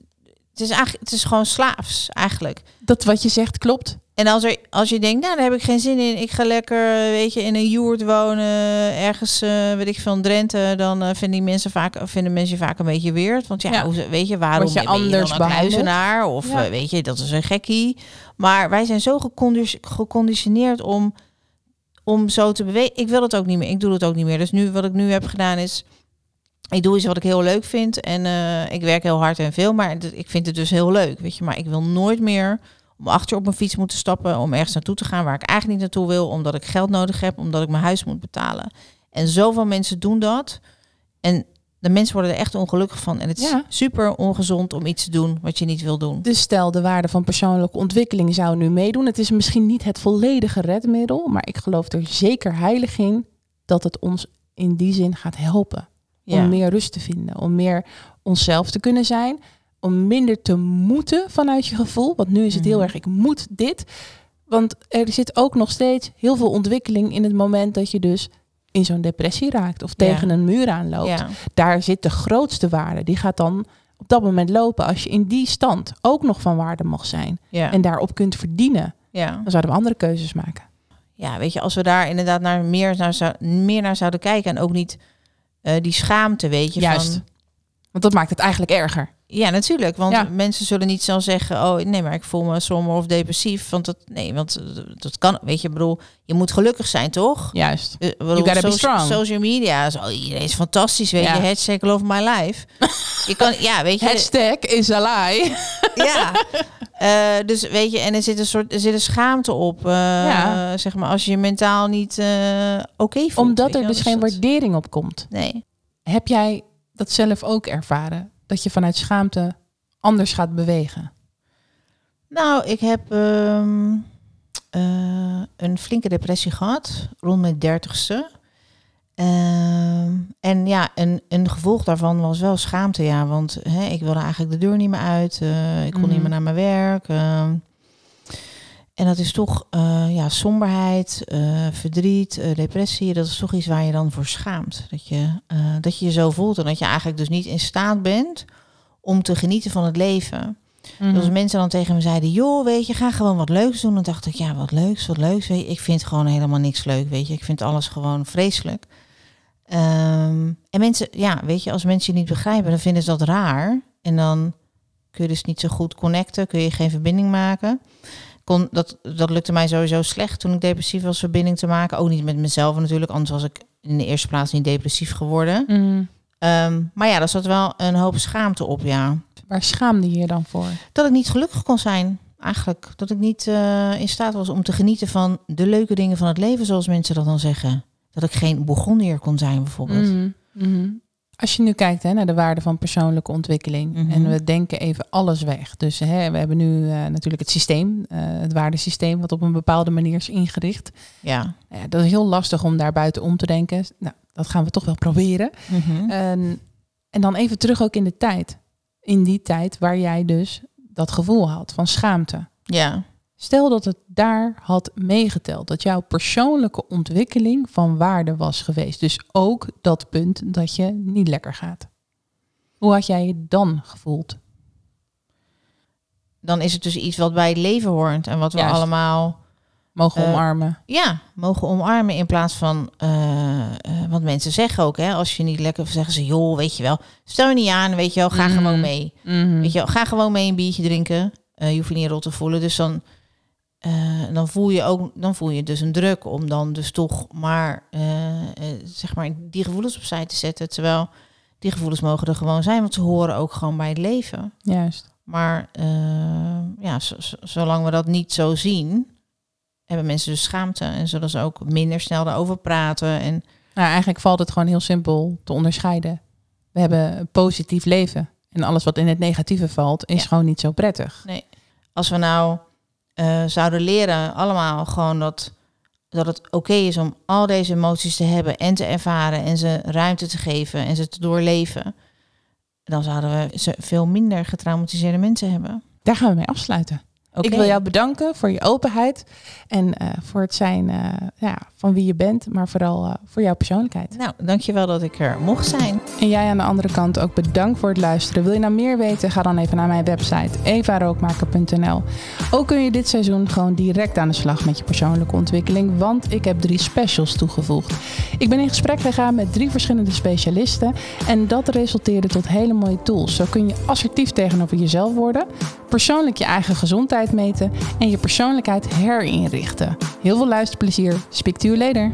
het 0.55 0.61
is 0.63 0.71
eigenlijk, 0.71 1.01
het 1.05 1.13
is 1.13 1.25
gewoon 1.25 1.47
slaafs, 1.47 2.09
eigenlijk. 2.13 2.61
Dat 2.79 3.05
wat 3.05 3.23
je 3.23 3.29
zegt 3.29 3.59
klopt. 3.59 3.97
En 4.15 4.27
als, 4.27 4.45
er, 4.45 4.57
als 4.71 4.89
je 4.89 4.99
denkt, 4.99 5.23
nou, 5.23 5.35
daar 5.37 5.45
heb 5.45 5.55
ik 5.55 5.63
geen 5.63 5.81
zin 5.81 5.99
in. 5.99 6.17
Ik 6.21 6.31
ga 6.31 6.45
lekker, 6.45 6.93
weet 7.11 7.33
je, 7.33 7.43
in 7.43 7.55
een 7.55 7.69
joert 7.69 8.05
wonen, 8.05 8.95
ergens, 8.97 9.43
eh, 9.43 9.75
weet 9.75 9.87
ik 9.89 9.99
veel, 10.01 10.15
in 10.15 10.23
Drenthe. 10.23 10.75
Dan 10.77 11.03
eh, 11.03 11.07
vinden, 11.09 11.31
die 11.31 11.43
mensen 11.43 11.71
vaak, 11.71 11.97
vinden 12.03 12.33
mensen 12.33 12.59
vaak 12.59 12.79
een 12.79 12.85
beetje 12.87 13.13
weird. 13.13 13.47
Want 13.47 13.63
ja, 13.63 13.73
Ja. 13.73 13.85
hoe, 13.85 14.09
weet 14.09 14.29
je, 14.29 14.39
waarom 14.39 14.67
je 14.69 14.73
ben 14.75 14.83
je 14.83 14.89
anders 14.89 15.31
dan 15.31 15.41
een 15.41 15.53
huizenaar? 15.53 16.27
Of 16.27 16.49
Ja. 16.49 16.65
eh, 16.65 16.71
weet 16.71 16.91
je, 16.91 17.03
dat 17.03 17.19
is 17.19 17.31
een 17.31 17.43
gekkie. 17.43 17.97
Maar 18.37 18.71
wij 18.71 18.85
zijn 18.85 19.01
zo 19.01 19.19
gecondi- 19.19 19.79
geconditioneerd 19.81 20.83
om, 20.83 21.15
om 22.05 22.29
zo 22.29 22.53
te 22.53 22.65
bewegen. 22.65 22.97
Ik 22.97 23.09
wil 23.09 23.23
het 23.23 23.37
ook 23.37 23.47
niet 23.47 23.59
meer. 23.59 23.69
Ik 23.71 23.81
doe 23.81 23.93
het 23.93 24.05
ook 24.05 24.15
niet 24.15 24.27
meer. 24.27 24.39
Dus 24.39 24.51
nu, 24.51 24.71
wat 24.71 24.85
ik 24.85 24.93
nu 24.93 25.11
heb 25.11 25.27
gedaan 25.27 25.59
is... 25.59 25.85
Ik 26.75 26.83
doe 26.83 26.97
iets 26.97 27.07
wat 27.07 27.17
ik 27.17 27.23
heel 27.23 27.43
leuk 27.43 27.65
vind. 27.65 28.01
En 28.01 28.27
eh, 28.27 28.73
ik 28.73 28.81
werk 28.83 29.03
heel 29.03 29.19
hard 29.19 29.39
en 29.39 29.53
veel. 29.53 29.73
Maar 29.73 29.97
ik 30.13 30.31
vind 30.31 30.47
het 30.47 30.55
dus 30.55 30.71
heel 30.71 30.93
leuk, 30.93 31.19
weet 31.19 31.37
je. 31.37 31.45
Maar 31.45 31.59
ik 31.59 31.67
wil 31.67 31.83
nooit 31.83 32.21
meer 32.21 32.61
om 32.99 33.09
achter 33.09 33.37
op 33.37 33.43
mijn 33.45 33.57
fiets 33.57 33.77
moeten 33.77 33.99
stappen 33.99 34.39
om 34.39 34.53
ergens 34.53 34.75
naartoe 34.75 34.95
te 34.95 35.05
gaan 35.05 35.25
waar 35.25 35.35
ik 35.35 35.43
eigenlijk 35.43 35.81
niet 35.81 35.91
naartoe 35.91 36.13
wil, 36.15 36.29
omdat 36.29 36.55
ik 36.55 36.65
geld 36.65 36.91
nodig 36.91 37.21
heb, 37.21 37.39
omdat 37.39 37.63
ik 37.63 37.69
mijn 37.69 37.83
huis 37.83 38.05
moet 38.05 38.21
betalen. 38.21 38.71
En 39.11 39.29
zoveel 39.29 39.65
mensen 39.67 39.99
doen 39.99 40.19
dat. 40.19 40.61
En 41.21 41.45
de 41.79 41.89
mensen 41.91 42.15
worden 42.15 42.33
er 42.33 42.39
echt 42.39 42.55
ongelukkig 42.55 42.99
van. 43.01 43.21
En 43.21 43.29
het 43.29 43.39
is 43.39 43.51
Ja. 43.51 43.65
super 43.69 44.15
ongezond 44.15 44.73
om 44.73 44.87
iets 44.87 45.05
te 45.05 45.11
doen 45.11 45.39
wat 45.43 45.59
je 45.59 45.65
niet 45.65 45.83
wil 45.83 45.99
doen. 45.99 46.23
Dus 46.23 46.41
stel 46.41 46.71
de 46.71 46.81
waarde 46.81 47.09
van 47.09 47.25
persoonlijke 47.25 47.79
ontwikkeling 47.79 48.35
zou 48.35 48.57
nu 48.57 48.71
meedoen. 48.71 49.07
Het 49.07 49.19
is 49.19 49.31
misschien 49.31 49.67
niet 49.67 49.85
het 49.85 49.99
volledige 49.99 50.61
redmiddel, 50.61 51.29
maar 51.29 51.47
ik 51.47 51.57
geloof 51.59 51.93
er 51.93 52.07
zeker 52.07 52.57
heilig 52.57 52.99
in 52.99 53.27
dat 53.65 53.83
het 53.83 53.99
ons 53.99 54.27
in 54.55 54.77
die 54.77 54.93
zin 54.95 55.17
gaat 55.17 55.37
helpen. 55.37 55.89
Ja. 56.25 56.43
Om 56.43 56.49
meer 56.49 56.69
rust 56.71 56.93
te 56.93 57.01
vinden, 57.01 57.39
om 57.41 57.55
meer 57.55 57.85
onszelf 58.23 58.71
te 58.71 58.81
kunnen 58.81 59.05
zijn, 59.05 59.41
om 59.81 60.07
minder 60.07 60.43
te 60.43 60.57
moeten 60.57 61.25
vanuit 61.31 61.67
je 61.67 61.77
gevoel. 61.77 62.15
Want 62.17 62.29
nu 62.29 62.45
is 62.45 62.55
het 62.55 62.65
heel 62.65 62.75
Mhm. 62.75 62.83
erg, 62.83 62.95
ik 62.95 63.07
moet 63.07 63.47
dit. 63.51 63.85
Want 64.47 64.75
er 64.89 65.13
zit 65.13 65.37
ook 65.37 65.55
nog 65.55 65.71
steeds 65.71 66.11
heel 66.17 66.37
veel 66.37 66.51
ontwikkeling 66.51 67.15
in 67.15 67.23
het 67.25 67.33
moment 67.33 67.75
dat 67.75 67.91
je 67.91 68.01
dus 68.01 68.29
in 68.71 68.85
zo'n 68.85 69.01
depressie 69.01 69.51
raakt 69.51 69.83
of 69.83 69.91
Ja. 69.97 70.07
tegen 70.07 70.31
een 70.31 70.45
muur 70.45 70.69
aanloopt 70.69 71.09
ja. 71.09 71.29
daar 71.55 71.83
zit 71.83 72.03
de 72.03 72.11
grootste 72.11 72.69
waarde. 72.69 73.03
Die 73.05 73.17
gaat 73.17 73.37
dan 73.37 73.65
op 73.97 74.09
dat 74.09 74.23
moment 74.23 74.51
lopen 74.51 74.87
als 74.87 75.03
je 75.05 75.11
in 75.11 75.25
die 75.25 75.47
stand 75.47 75.93
ook 76.01 76.23
nog 76.23 76.41
van 76.41 76.57
waarde 76.57 76.85
mag 76.85 77.07
zijn 77.07 77.39
Ja. 77.49 77.73
en 77.73 77.81
daarop 77.81 78.15
kunt 78.15 78.37
verdienen. 78.37 78.95
Dan 79.13 79.43
zouden 79.47 79.71
we 79.71 79.77
andere 79.77 79.95
keuzes 79.95 80.33
maken. 80.33 80.65
ja, 81.15 81.39
weet 81.39 81.53
je, 81.53 81.61
als 81.61 81.75
we 81.75 81.83
daar 81.83 82.09
inderdaad 82.09 82.41
naar 82.41 82.65
meer, 82.65 82.97
naar 82.97 83.37
meer 83.41 83.83
naar 83.83 83.97
zouden 83.97 84.21
kijken 84.21 84.51
en 84.57 84.63
ook 84.63 84.73
niet 84.73 84.99
die 85.81 85.93
schaamte, 85.93 86.49
weet 86.49 86.75
je, 86.75 86.81
Juist. 86.81 87.13
van 87.13 87.25
Want 87.91 88.05
dat 88.05 88.13
maakt 88.13 88.31
het 88.31 88.39
eigenlijk 88.39 88.71
erger. 88.71 89.14
Ja, 89.27 89.51
natuurlijk. 89.51 89.97
Want 89.97 90.13
Ja. 90.13 90.29
mensen 90.31 90.67
zullen 90.67 90.87
niet 90.87 91.03
snel 91.03 91.21
zeggen: 91.21 91.57
Oh, 91.57 91.77
nee, 91.77 92.03
maar 92.03 92.15
ik 92.15 92.25
voel 92.25 92.43
me 92.43 92.61
somber 92.61 92.95
of 92.95 93.07
depressief. 93.07 93.69
Want 93.71 93.85
dat, 93.85 93.97
nee, 94.07 94.35
want 94.35 94.57
eh, 94.57 94.83
dat 94.95 95.19
kan. 95.19 95.39
Weet 95.43 95.61
je, 95.61 95.69
bedoel, 95.69 95.99
je 96.25 96.35
moet 96.35 96.53
gelukkig 96.53 96.87
zijn, 96.87 97.11
toch? 97.11 97.51
Juist. 97.53 97.97
Ik 97.99 98.19
bedoel, 98.19 98.37
gotta 98.37 98.61
be 98.61 98.71
strong. 98.71 99.01
Social 99.01 99.39
media, 99.39 99.91
zo, 99.91 100.09
iedereen 100.09 100.43
is 100.43 100.55
fantastisch, 100.55 101.11
weet 101.11 101.25
Ja. 101.25 101.35
je. 101.35 101.41
Hashtag 101.43 101.81
love 101.81 102.05
my 102.05 102.19
life. 102.29 102.67
je 103.31 103.35
kan, 103.37 103.53
ja, 103.59 103.83
weet 103.83 104.01
je. 104.01 104.07
Hashtag 104.07 104.57
is 104.59 104.91
a 104.91 105.01
lie. 105.01 105.53
ja. 105.95 106.33
Eh, 106.95 107.47
dus 107.47 107.69
weet 107.69 107.93
je, 107.93 107.99
en 107.99 108.15
er 108.15 108.23
zit 108.23 108.39
een 108.39 108.47
soort, 108.47 108.73
er 108.73 108.81
zit 108.81 108.93
een 108.95 109.01
schaamte 109.01 109.53
op. 109.53 109.81
Ja. 109.85 110.77
Zeg 110.77 110.95
maar, 110.95 111.09
als 111.09 111.25
je 111.25 111.31
je 111.31 111.37
mentaal 111.37 111.87
niet 111.87 112.23
oké 112.97 113.21
voelt. 113.21 113.37
Omdat 113.37 113.75
er 113.75 113.87
dus 113.87 114.01
geen 114.01 114.21
dat- 114.21 114.31
waardering 114.31 114.75
op 114.75 114.91
komt. 114.91 115.27
Nee. 115.31 115.65
Heb 116.03 116.29
jij 116.29 116.63
dat 116.93 117.11
zelf 117.11 117.43
ook 117.43 117.67
ervaren? 117.67 118.31
Dat 118.47 118.63
je 118.63 118.71
vanuit 118.71 118.97
schaamte 118.97 119.55
anders 120.01 120.33
gaat 120.33 120.55
bewegen? 120.55 121.13
Nou, 122.29 122.65
ik 122.67 122.81
heb 122.81 123.11
ehm, 123.13 123.93
eh, 124.71 125.43
een 125.57 125.79
flinke 125.79 126.09
depressie 126.09 126.51
gehad 126.51 127.09
rond 127.21 127.41
mijn 127.41 127.59
dertigste. 127.59 128.31
Ehm, 129.15 130.13
en 130.41 130.67
ja, 130.67 130.89
een, 130.95 131.23
een 131.29 131.49
gevolg 131.51 131.85
daarvan 131.85 132.21
was 132.21 132.41
wel 132.41 132.57
schaamte, 132.57 133.03
ja. 133.03 133.27
Want 133.27 133.59
hè, 133.69 133.85
ik 133.85 134.01
wilde 134.01 134.19
eigenlijk 134.21 134.51
de 134.53 134.59
deur 134.59 134.77
niet 134.77 134.89
meer 134.91 135.01
uit. 135.01 135.39
eh, 135.43 135.87
ik 135.87 135.93
kon 135.93 136.01
Mhm. 136.01 136.11
niet 136.11 136.21
meer 136.21 136.29
naar 136.31 136.43
mijn 136.43 136.55
werk. 136.55 137.09
ehm. 137.09 137.55
En 138.95 139.07
dat 139.07 139.19
is 139.19 139.33
toch 139.33 139.67
eh, 139.71 140.15
ja, 140.15 140.29
somberheid, 140.29 141.23
eh, 141.25 141.67
verdriet, 141.73 142.39
eh, 142.39 142.55
depressie. 142.55 143.15
Dat 143.15 143.27
is 143.27 143.37
toch 143.37 143.53
iets 143.53 143.67
waar 143.67 143.85
je 143.85 143.93
dan 143.93 144.11
voor 144.11 144.27
schaamt. 144.27 144.87
Dat 144.91 145.09
je, 145.09 145.29
dat 145.81 145.99
je 145.99 146.05
je 146.05 146.13
zo 146.13 146.31
voelt 146.31 146.59
en 146.59 146.65
dat 146.65 146.79
je 146.79 146.85
eigenlijk 146.85 147.17
dus 147.17 147.29
niet 147.29 147.45
in 147.45 147.61
staat 147.61 148.03
bent 148.03 148.45
om 149.01 149.23
te 149.23 149.37
genieten 149.37 149.71
van 149.71 149.85
het 149.85 149.97
leven. 149.97 150.57
Mhm. 150.99 151.13
Dus 151.13 151.21
als 151.23 151.31
mensen 151.31 151.59
dan 151.59 151.69
tegen 151.69 151.95
me 151.95 152.01
zeiden, 152.01 152.31
joh, 152.31 152.65
weet 152.65 152.87
je, 152.87 152.95
ga 152.95 153.11
gewoon 153.11 153.37
wat 153.37 153.49
leuks 153.49 153.81
doen. 153.81 153.95
Dan 153.95 154.03
dacht 154.03 154.27
ik, 154.27 154.35
ja, 154.35 154.55
wat 154.55 154.71
leuks, 154.71 155.07
wat 155.07 155.17
leuks. 155.17 155.47
Weet 155.47 155.61
je, 155.61 155.67
ik 155.67 155.81
vind 155.81 156.05
gewoon 156.05 156.27
helemaal 156.27 156.59
niks 156.59 156.85
leuk, 156.85 157.09
weet 157.09 157.27
je. 157.27 157.35
Ik 157.35 157.45
vind 157.45 157.63
alles 157.63 157.89
gewoon 157.89 158.27
vreselijk. 158.27 158.87
Ehm, 159.67 160.53
en 160.71 160.81
mensen, 160.81 161.09
ja, 161.11 161.41
weet 161.45 161.63
je, 161.63 161.73
als 161.73 161.85
mensen 161.85 162.13
je 162.13 162.19
niet 162.19 162.29
begrijpen, 162.29 162.71
dan 162.71 162.79
vinden 162.79 163.03
ze 163.03 163.11
dat 163.11 163.29
raar. 163.29 163.81
En 164.03 164.17
dan 164.17 164.53
kun 165.11 165.25
je 165.25 165.31
dus 165.31 165.45
niet 165.45 165.61
zo 165.61 165.69
goed 165.69 165.95
connecten, 165.95 166.47
kun 166.47 166.61
je 166.61 166.71
geen 166.71 166.91
verbinding 166.91 167.31
maken. 167.31 167.81
Kon, 168.45 168.69
dat, 168.71 168.97
dat 169.03 169.31
lukte 169.31 169.53
mij 169.53 169.69
sowieso 169.69 170.03
slecht 170.03 170.41
toen 170.41 170.53
ik 170.53 170.61
depressief 170.61 171.03
was, 171.03 171.19
verbinding 171.19 171.59
te 171.59 171.67
maken. 171.67 171.99
Ook 171.99 172.09
niet 172.09 172.25
met 172.25 172.37
mezelf 172.37 172.79
natuurlijk, 172.79 173.11
anders 173.11 173.31
was 173.31 173.43
ik 173.43 173.61
in 173.81 173.99
de 173.99 174.07
eerste 174.07 174.29
plaats 174.29 174.53
niet 174.53 174.65
depressief 174.65 175.13
geworden. 175.13 175.65
Mhm. 175.67 176.03
Ehm, 176.39 176.83
maar 176.95 177.09
ja, 177.09 177.19
daar 177.19 177.29
zat 177.29 177.47
wel 177.47 177.75
een 177.77 177.95
hoop 177.95 178.19
schaamte 178.19 178.65
op, 178.65 178.81
ja 178.83 179.17
Waar 179.49 179.63
schaamde 179.63 180.11
je 180.11 180.19
je 180.19 180.27
dan 180.27 180.45
voor? 180.45 180.67
dat 180.93 181.07
ik 181.07 181.13
niet 181.13 181.29
gelukkig 181.29 181.63
kon 181.63 181.79
zijn. 181.79 182.19
Eigenlijk 182.39 182.89
dat 182.97 183.11
ik 183.11 183.19
niet 183.19 183.47
eh, 183.47 184.01
in 184.01 184.09
staat 184.09 184.35
was 184.35 184.49
om 184.49 184.63
te 184.63 184.73
genieten 184.73 185.09
van 185.09 185.39
de 185.47 185.67
leuke 185.67 185.95
dingen 185.95 186.17
van 186.17 186.27
het 186.27 186.39
leven, 186.39 186.67
zoals 186.67 186.87
mensen 186.87 187.15
dat 187.15 187.25
dan 187.25 187.39
zeggen. 187.39 187.85
Dat 188.11 188.23
ik 188.23 188.33
geen 188.33 188.65
Bourgondier 188.65 189.19
kon 189.19 189.39
zijn, 189.39 189.63
bijvoorbeeld. 189.63 190.09
Mhm. 190.09 190.29
Mhm. 190.53 190.89
Als 191.37 191.57
je 191.57 191.63
nu 191.63 191.73
kijkt 191.73 192.03
hè, 192.03 192.13
naar 192.13 192.27
de 192.27 192.35
waarde 192.35 192.61
van 192.61 192.79
persoonlijke 192.79 193.33
ontwikkeling 193.33 193.93
Mhm. 193.95 194.11
en 194.11 194.29
we 194.31 194.45
denken 194.45 194.79
even 194.81 195.07
alles 195.11 195.43
weg. 195.43 195.77
Dus 195.77 195.99
hè, 195.99 196.31
we 196.31 196.39
hebben 196.39 196.57
nu 196.57 196.83
eh, 196.91 197.07
natuurlijk 197.07 197.39
het 197.43 197.51
systeem, 197.51 198.05
eh, 198.09 198.19
het 198.21 198.53
waardesysteem, 198.53 199.21
wat 199.21 199.33
op 199.33 199.43
een 199.43 199.53
bepaalde 199.53 199.91
manier 199.91 200.15
is 200.15 200.29
ingericht. 200.29 200.91
Ja. 201.21 201.55
Nou 201.69 201.83
ja, 201.83 201.89
dat 201.89 202.05
is 202.05 202.11
heel 202.11 202.27
lastig 202.27 202.65
om 202.65 202.77
daar 202.77 202.93
buiten 202.93 203.23
om 203.23 203.37
te 203.37 203.47
denken. 203.47 203.85
Nou, 203.99 204.15
dat 204.33 204.49
gaan 204.49 204.65
we 204.65 204.71
toch 204.71 204.85
wel 204.85 204.95
proberen. 204.95 205.51
Mhm. 205.71 206.11
En 207.11 207.21
dan 207.21 207.35
even 207.35 207.59
terug 207.59 207.83
ook 207.83 207.97
in 207.97 208.05
de 208.05 208.17
tijd. 208.17 208.59
in 209.01 209.23
die 209.25 209.43
tijd 209.43 209.79
waar 209.79 209.99
jij 209.99 210.25
dus 210.25 210.63
dat 210.77 211.11
gevoel 211.11 211.51
had 211.51 211.73
van 211.73 211.87
schaamte. 211.87 212.47
Ja. 212.63 213.03
Stel 213.37 213.69
dat 213.69 213.85
het 213.85 213.97
daar 214.07 214.59
had 214.63 214.91
meegeteld, 214.95 215.67
dat 215.69 215.83
jouw 215.83 216.01
persoonlijke 216.01 216.89
ontwikkeling 216.89 217.71
van 217.71 217.97
waarde 217.97 218.37
was 218.37 218.63
geweest. 218.63 219.01
Dus 219.01 219.21
ook 219.33 219.67
dat 219.81 220.11
punt 220.11 220.55
dat 220.55 220.77
je 220.77 220.85
niet 221.05 221.29
lekker 221.29 221.55
gaat. 221.55 221.87
Hoe 222.79 222.93
had 222.93 223.07
jij 223.07 223.27
je 223.27 223.45
dan 223.49 223.81
gevoeld? 223.85 224.37
Dan 226.41 226.61
is 226.61 226.73
het 226.73 226.83
dus 226.83 226.97
iets 226.97 227.17
wat 227.17 227.35
bij 227.35 227.49
het 227.49 227.59
leven 227.59 227.91
hoort 227.91 228.27
en 228.27 228.39
wat 228.39 228.53
we 228.53 228.59
Juist. 228.59 228.75
allemaal 228.75 229.43
Mogen 229.93 230.23
Eh, 230.25 230.29
omarmen. 230.29 230.79
ja, 230.87 231.21
mogen 231.35 231.69
omarmen 231.69 232.15
in 232.15 232.27
plaats 232.27 232.55
van, 232.55 232.91
eh, 232.97 233.69
want 234.11 234.23
mensen 234.25 234.53
zeggen 234.53 234.85
ook, 234.85 234.97
hè, 234.97 235.13
als 235.15 235.37
je 235.37 235.43
niet 235.43 235.61
lekker, 235.61 235.87
zeggen 235.87 236.13
ze, 236.13 236.25
joh, 236.25 236.57
weet 236.57 236.77
je 236.77 236.83
wel, 236.83 236.99
stel 237.25 237.49
je 237.49 237.55
niet 237.55 237.69
aan, 237.69 237.95
weet 237.95 238.15
je 238.15 238.21
wel, 238.21 238.31
ga 238.31 238.47
Mhm. 238.47 238.57
gewoon 238.57 238.81
mee. 238.81 239.13
Mhm. 239.23 239.61
Weet 239.61 239.73
je 239.73 239.79
wel, 239.79 239.87
ga 239.87 240.05
gewoon 240.05 240.33
mee 240.33 240.49
een 240.49 240.55
biertje 240.55 240.83
drinken. 240.83 241.33
Je 241.55 241.77
hoeft 241.77 241.89
je 241.89 241.95
niet 241.95 242.09
rot 242.11 242.23
te 242.23 242.31
voelen. 242.31 242.61
Dus 242.61 242.77
dan, 242.77 243.03
eh, 243.85 244.23
dan 244.33 244.49
voel 244.49 244.71
je 244.71 244.83
ook, 244.83 245.11
dan 245.15 245.35
voel 245.35 245.51
je 245.51 245.63
dus 245.63 245.81
een 245.81 245.93
druk 245.93 246.25
om 246.25 246.49
dan 246.49 246.73
dus 246.73 246.91
toch 246.91 247.33
maar, 247.33 247.83
eh, 247.91 248.41
eh, 248.43 248.81
zeg 248.85 249.15
maar, 249.15 249.31
die 249.37 249.65
gevoelens 249.65 249.97
opzij 249.97 250.27
te 250.27 250.37
zetten. 250.37 250.69
Terwijl 250.69 251.09
die 251.59 251.71
gevoelens 251.71 252.01
mogen 252.01 252.27
er 252.27 252.35
gewoon 252.35 252.63
zijn, 252.63 252.81
want 252.81 252.95
ze 252.95 253.01
horen 253.01 253.37
ook 253.37 253.53
gewoon 253.53 253.77
bij 253.77 253.89
het 253.89 253.99
leven. 253.99 254.53
Juist. 254.59 255.13
Maar 255.25 255.69
ja, 256.81 256.99
zolang 257.41 257.85
we 257.85 257.91
dat 257.91 258.07
niet 258.07 258.33
zo 258.33 258.55
zien, 258.55 259.11
hebben 259.85 260.07
mensen 260.07 260.31
dus 260.33 260.43
schaamte 260.43 260.85
en 260.85 261.09
zullen 261.09 261.31
ze 261.31 261.39
ook 261.39 261.65
minder 261.71 262.01
snel 262.01 262.25
daarover 262.25 262.57
praten. 262.57 263.21
En 263.21 263.45
Nou, 263.75 263.89
eigenlijk 263.89 264.21
valt 264.21 264.39
het 264.39 264.51
gewoon 264.51 264.69
heel 264.69 264.81
simpel 264.81 265.39
te 265.45 265.53
onderscheiden. 265.53 266.21
We 266.73 266.81
hebben 266.81 267.19
een 267.19 267.29
positief 267.29 267.85
leven. 267.85 268.29
En 268.51 268.63
alles 268.63 268.85
wat 268.85 268.99
in 268.99 269.09
het 269.09 269.19
negatieve 269.19 269.69
valt, 269.69 270.09
is 270.09 270.23
Ja. 270.23 270.29
gewoon 270.29 270.45
niet 270.45 270.61
zo 270.61 270.73
prettig. 270.73 271.25
als 271.93 272.09
we 272.09 272.17
nou 272.17 272.59
eh, 273.15 273.45
zouden 273.47 273.81
leren 273.81 274.35
allemaal 274.35 274.85
gewoon 274.85 275.19
dat, 275.19 275.53
dat 276.09 276.27
het 276.27 276.51
oké 276.51 276.73
is 276.73 276.97
om 276.97 277.17
al 277.27 277.47
deze 277.47 277.73
emoties 277.73 278.17
te 278.17 278.25
hebben 278.25 278.57
en 278.57 278.75
te 278.75 278.85
ervaren 278.85 279.45
en 279.45 279.59
ze 279.59 279.81
ruimte 279.85 280.27
te 280.27 280.39
geven 280.39 280.87
en 280.87 280.97
ze 280.97 281.09
te 281.09 281.21
doorleven, 281.21 281.95
dan 282.85 283.03
zouden 283.03 283.31
we 283.31 283.59
ze 283.59 283.75
veel 283.79 284.07
minder 284.07 284.45
getraumatiseerde 284.45 285.19
mensen 285.19 285.53
hebben. 285.53 285.83
Daar 286.03 286.17
gaan 286.17 286.29
we 286.29 286.35
mee 286.35 286.47
afsluiten. 286.47 287.03
Ik 287.41 287.55
wil 287.55 287.65
jou 287.65 287.83
bedanken 287.83 288.35
voor 288.35 288.51
je 288.51 288.61
openheid 288.61 289.25
en 289.69 289.95
eh, 289.95 290.09
voor 290.23 290.41
het 290.41 290.55
zijn 290.55 290.91
eh, 290.91 290.99
ja, 291.37 291.59
van 291.77 291.95
wie 291.95 292.05
je 292.05 292.15
bent, 292.15 292.47
maar 292.53 292.69
vooral 292.69 293.05
eh, 293.05 293.15
voor 293.27 293.43
jouw 293.43 293.55
persoonlijkheid. 293.55 294.17
Nou, 294.19 294.33
dankjewel 294.43 294.87
dat 294.87 295.03
ik 295.03 295.19
er 295.19 295.37
mocht 295.41 295.67
zijn. 295.67 296.01
En 296.21 296.29
jij 296.29 296.49
aan 296.49 296.57
de 296.57 296.63
andere 296.63 296.93
kant 296.93 297.19
ook 297.19 297.35
bedankt 297.35 297.79
voor 297.79 297.89
het 297.89 297.99
luisteren. 297.99 298.45
Wil 298.45 298.53
je 298.53 298.59
nou 298.59 298.73
meer 298.73 298.99
weten? 298.99 299.31
Ga 299.31 299.43
dan 299.43 299.59
even 299.59 299.77
naar 299.77 299.89
mijn 299.89 300.05
website 300.05 300.59
evarookmaker.nl. 300.63 302.03
Ook 302.51 302.67
kun 302.67 302.83
je 302.83 302.91
dit 302.91 303.09
seizoen 303.09 303.49
gewoon 303.49 303.75
direct 303.75 304.19
aan 304.19 304.29
de 304.29 304.35
slag 304.35 304.65
met 304.65 304.79
je 304.79 304.85
persoonlijke 304.85 305.35
ontwikkeling, 305.35 305.99
want 305.99 306.33
ik 306.33 306.45
heb 306.45 306.61
drie 306.61 306.81
specials 306.81 307.37
toegevoegd. 307.37 307.95
Ik 308.39 308.49
ben 308.49 308.61
in 308.61 308.69
gesprek 308.69 309.01
gegaan 309.01 309.35
met 309.35 309.53
drie 309.53 309.71
verschillende 309.71 310.11
specialisten 310.11 310.95
en 311.29 311.47
dat 311.47 311.69
resulteerde 311.69 312.29
tot 312.29 312.49
hele 312.49 312.73
mooie 312.73 313.03
tools. 313.03 313.37
Zo 313.37 313.45
kun 313.51 313.69
je 313.69 313.75
assertief 313.87 314.31
tegenover 314.31 314.77
jezelf 314.77 315.15
worden, 315.15 315.47
persoonlijk 315.89 316.37
je 316.37 316.45
eigen 316.45 316.77
gezondheid 316.77 317.24
meten 317.33 317.73
en 317.99 318.11
je 318.11 318.19
persoonlijkheid 318.19 318.95
herinrichten. 318.95 319.97
Heel 320.23 320.37
veel 320.37 320.49
luisterplezier. 320.49 321.15
Speak 321.29 321.57
to 321.57 321.69
you 321.69 321.79
later. 321.79 322.13